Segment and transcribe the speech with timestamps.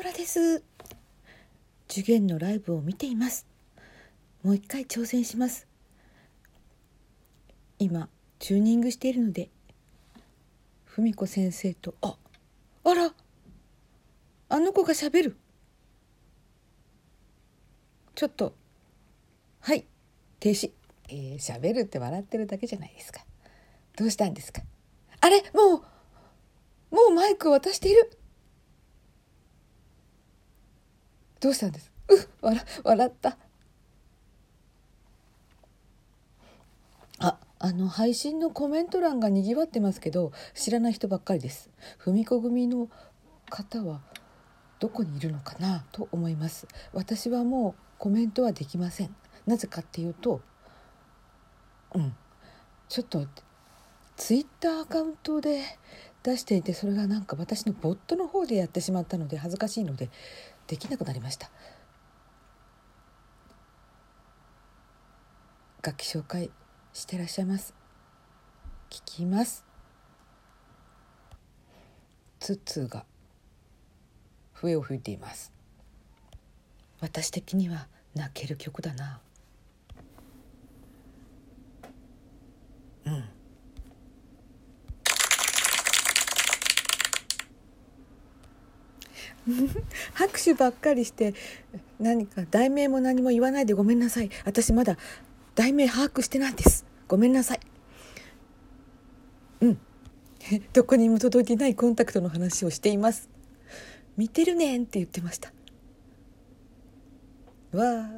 [0.00, 0.62] トラです。
[1.90, 3.44] 受験のライブを見ています。
[4.42, 5.66] もう一回挑戦します。
[7.78, 8.08] 今
[8.38, 9.50] チューニングしているので
[10.86, 12.16] 文子先生とあ
[12.84, 13.12] あら
[14.48, 15.36] あの子がしゃべる。
[18.14, 18.54] ちょっと
[19.60, 19.84] はい
[20.38, 20.70] 停止。
[21.10, 23.20] えー、喋るって笑ってるだけじゃないですか。
[23.98, 24.62] どうしたんですか？
[25.20, 25.84] あれも
[26.90, 28.10] うもうマイクを渡している
[31.40, 31.90] どうしたんです？
[32.08, 33.36] うっ笑笑った。
[37.18, 41.70] ああの配信のコメント欄がにぎわってますけど知らない人ばっかりです。
[41.98, 42.88] 文子組の
[43.48, 44.00] 方は
[44.78, 46.66] どこにいるのかなと思います。
[46.92, 49.14] 私はもうコメントはできません。
[49.46, 50.40] なぜかっていうと
[51.94, 52.14] うん。
[52.88, 53.24] ちょっと
[54.16, 55.62] ツイッターアカウントで
[56.22, 60.10] 出していてそれがなんか私のボットの方でやってしまったので恥ずかしいので
[60.70, 61.50] できなくなりました。
[65.82, 66.48] 楽器紹介
[66.92, 67.74] してらっしゃいます。
[68.88, 69.66] 聞きます。
[72.38, 73.04] ツツが
[74.52, 75.52] 笛を吹いています。
[77.00, 79.20] 私的には泣ける曲だな
[83.06, 83.24] うん
[90.14, 91.34] 拍手ばっかりして
[91.98, 94.30] 何か題名も何も言わないでごめんなさい。
[94.44, 94.96] 私まだ
[95.54, 96.84] 題名把握してないです。
[97.08, 97.60] ごめんなさい。
[99.60, 99.78] うん。
[100.72, 103.28] どこにも届いてないコンタクトの話をしています。
[104.16, 105.52] 見てるねんって言ってました。
[107.72, 108.08] わ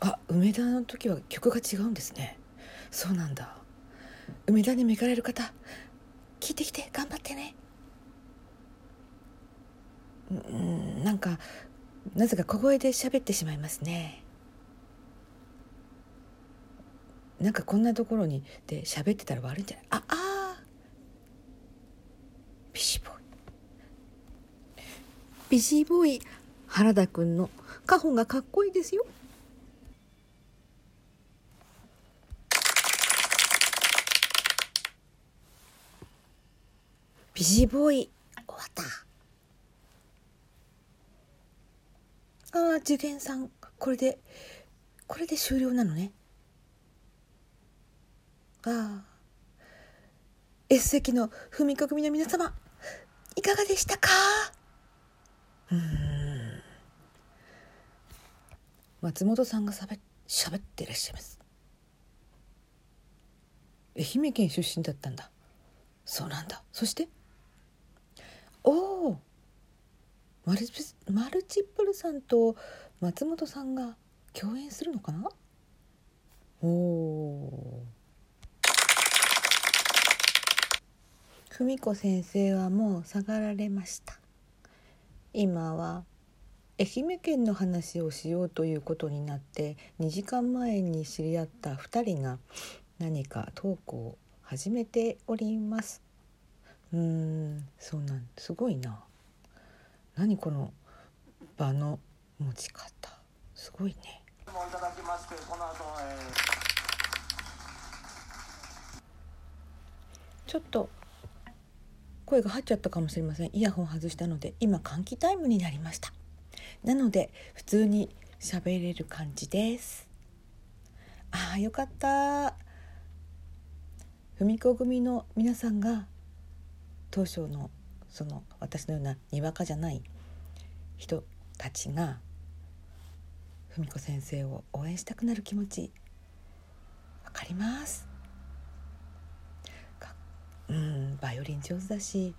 [0.00, 0.18] あ。
[0.28, 2.38] 梅田の時は曲が違うんですね。
[2.90, 3.56] そうなんだ。
[4.46, 5.52] 梅田にも行かれる方
[6.40, 7.54] 聞いてきて頑張ってね。
[10.30, 11.38] うんなんか
[12.14, 14.22] なぜか小声で喋ってしまいますね。
[17.40, 19.86] なんかこんなところにで喋ってたら悪いんじゃない？
[19.90, 20.56] ああ
[22.72, 23.20] ビジーボーイ。
[25.48, 26.20] ビジーボーイ。
[26.68, 27.50] 原田くんの。
[27.86, 29.04] カホンがかっこいいですよ。
[37.34, 38.10] ビジーボーイ。
[38.46, 38.82] 終わった
[42.60, 44.18] ああ受験さんこれで
[45.06, 46.12] これで終了なのね。
[48.64, 49.04] ああ
[50.68, 52.54] S 席の踏み込みの皆様
[53.34, 54.08] いかがでしたか？
[55.72, 56.62] うん。
[59.00, 61.40] 松本さんがしゃべしゃべっていらっしゃいます。
[63.96, 65.30] 愛媛県出身だったんだ。
[66.04, 66.62] そうなんだ。
[66.70, 67.08] そして
[68.62, 69.18] おお
[70.46, 72.56] マルチマルチプルさんと
[73.00, 73.96] 松本さんが
[74.32, 75.28] 共演するのかな？
[76.62, 77.82] おお
[81.50, 84.18] 文子先生はもう下がられました。
[85.34, 86.04] 今は
[86.78, 92.38] 愛媛県の話をしようということになって2時間前に知り合った2人が
[92.98, 96.02] 何かトークを始めております。
[96.94, 99.04] うーんそうなんすごいな。
[100.20, 100.74] 何この
[101.56, 101.98] 場の
[102.38, 102.90] 持ち方。
[103.54, 104.22] すごいね。
[110.46, 110.90] ちょっと
[112.26, 113.50] 声が入っちゃったかもしれません。
[113.54, 116.12] イヤホン外したので今換気タイムになりました。
[116.84, 120.06] なので普通に喋れる感じです。
[121.30, 122.56] ああよかった。
[124.38, 126.08] 文子組の皆さんが
[127.10, 127.70] 当初の
[128.10, 130.02] その私のようなにわかじゃない
[130.96, 131.24] 人
[131.56, 132.18] たちが
[133.76, 135.92] 文子先生を応援したくなる気持ち。
[137.24, 138.10] わかります。
[140.70, 142.32] うんバイオリン上手だし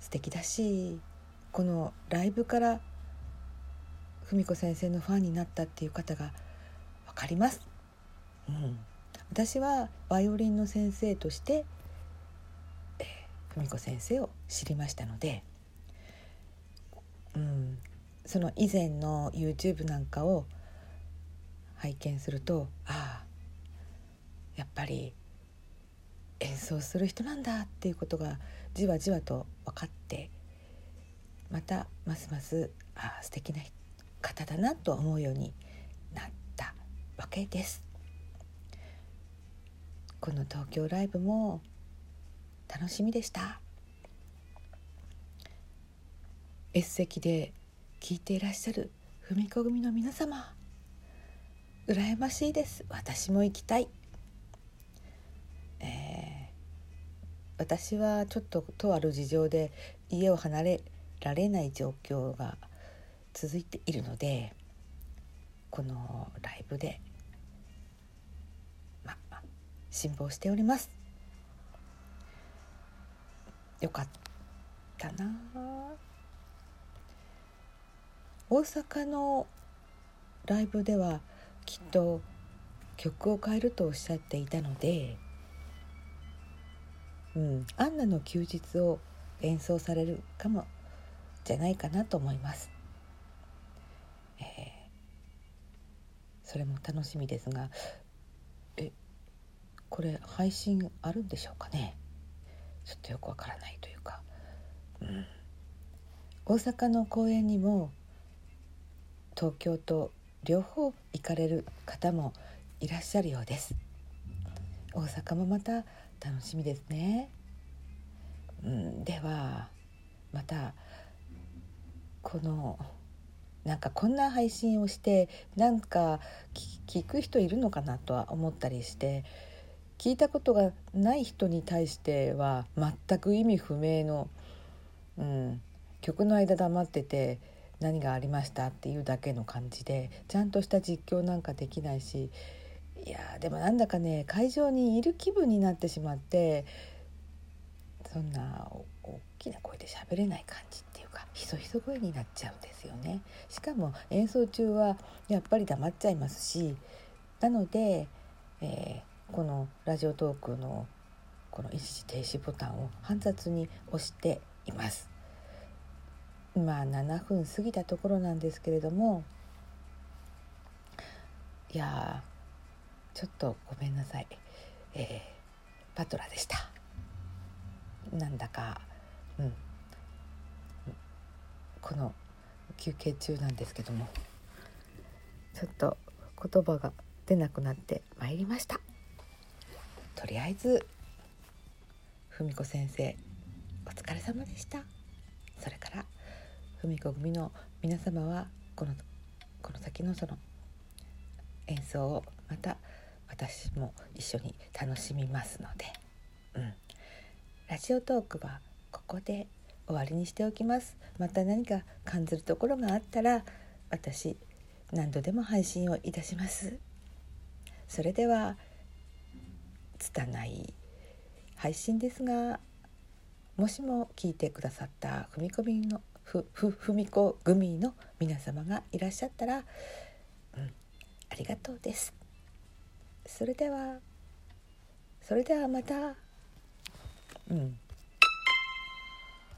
[0.00, 0.98] 素敵だし
[1.52, 2.80] このライブから
[4.24, 6.32] 文子先生のファンになったっていう方が
[7.06, 7.60] 分かります、
[8.48, 8.78] うん、
[9.30, 11.66] 私はバイオリンの先生として
[13.54, 15.42] 文子先生を知りましたので、
[17.34, 17.78] うん、
[18.24, 20.46] その以前の YouTube なんかを
[21.76, 23.24] 拝見するとああ
[24.56, 25.12] やっぱり
[26.40, 28.38] 演奏する人なんだっていうことが
[28.74, 30.30] じわじわと分かって
[31.50, 33.62] またますますあ素敵な
[34.20, 35.52] 方だなと思うように
[36.14, 36.24] なっ
[36.56, 36.74] た
[37.16, 37.82] わけです。
[40.20, 41.60] この東京ライブも
[42.74, 43.60] 楽しみでした。
[46.72, 47.52] S 席で
[48.00, 48.90] 聞いていらっしゃる
[49.30, 50.52] 踏み込みの皆様
[51.86, 52.84] 羨ましいです。
[52.88, 53.88] 私も行きたい、
[55.78, 56.52] えー、
[57.58, 59.70] 私はちょっととある事情で
[60.10, 60.80] 家を離れ
[61.20, 62.58] られない状況が
[63.34, 64.52] 続いているので
[65.70, 67.00] このライブで、
[69.04, 69.16] ま、
[69.92, 71.03] 辛抱しております。
[73.84, 74.08] よかっ
[74.96, 75.30] たな
[78.48, 79.46] 大阪の
[80.46, 81.20] ライブでは
[81.66, 82.22] きっと
[82.96, 85.18] 曲を変えるとおっしゃっていたので、
[87.36, 89.00] うん、アンナの休日を
[89.42, 90.64] 演奏されるかも
[91.44, 92.70] じゃないかなと思います。
[94.40, 94.88] え、
[96.42, 97.68] それも楽しみですが
[98.78, 98.92] え
[99.90, 101.98] これ配信あるんでしょうかね？
[102.84, 104.20] ちょっとよくわからないというか、
[105.00, 105.26] うん、
[106.46, 107.90] 大阪の公演にも
[109.36, 110.12] 東京と
[110.44, 112.32] 両方行かれる方も
[112.80, 113.74] いらっしゃるようです。
[114.92, 115.84] 大阪もまた
[116.24, 117.28] 楽しみですね、
[118.64, 119.68] うん、では
[120.32, 120.72] また
[122.22, 122.78] この
[123.64, 126.20] なんかこんな配信をしてなんか
[126.86, 129.24] 聞く人いるのかなとは思ったりして
[130.04, 134.28] 聞いたことがない人に対しては全く意味不明の、
[135.16, 135.62] うん、
[136.02, 137.38] 曲の間黙ってて
[137.80, 142.28] 何がありましたっていうだけの感じでちゃんとした実況なんかできないし
[143.02, 146.66] いやでもなんだかね会場にいる気分になってしまって
[148.12, 148.68] そんな
[149.02, 153.22] 大きな声で喋れない感じっていうかひそひそ声になっちゃうんですよね。
[153.48, 154.98] しかも演奏中は
[155.28, 156.76] やっぱり黙っちゃいますし
[157.40, 158.06] なので、
[158.60, 160.86] えー、このラジオトークの
[161.50, 165.10] この一時停止ボタンを煩雑に押しています。
[166.54, 169.24] まあ7分過ぎたところなんですけれども
[171.72, 172.22] いや
[173.12, 174.28] ちょっとごめんなさい、
[174.94, 176.70] えー、パトラでした。
[178.12, 178.80] なんだか
[179.40, 179.52] うん。
[181.80, 182.14] この
[182.76, 184.06] 休憩中なんですけども
[185.54, 185.96] ちょっと
[186.40, 186.92] 言葉が
[187.26, 188.78] 出なくなってまいりました。
[190.24, 190.86] とりあえず
[192.30, 193.14] 文子先生
[193.86, 194.78] お疲れ様でした。
[195.58, 196.06] それから
[196.80, 198.94] 文子組の皆様はこの
[199.60, 200.38] この先のその
[201.66, 202.78] 演奏をまた
[203.28, 205.92] 私も一緒に楽しみますので、
[206.54, 206.72] うん、
[207.68, 208.60] ラジオトークは
[208.92, 209.46] ここで
[209.86, 210.96] 終わりにしておきます。
[211.18, 213.44] また何か感じるところがあったら
[213.90, 214.38] 私
[214.90, 216.78] 何度でも配信をいたします。
[217.88, 218.56] それでは
[220.04, 220.74] 拙い
[221.56, 222.60] 配信ですが
[223.56, 229.62] もしも聞いてくださった踏み込みのふふ踏みこ組の皆様がいらっしゃったら、うん、
[231.30, 232.12] ありがとうです。
[233.26, 233.98] それでは
[235.22, 236.16] それではまた。
[237.50, 237.78] うん。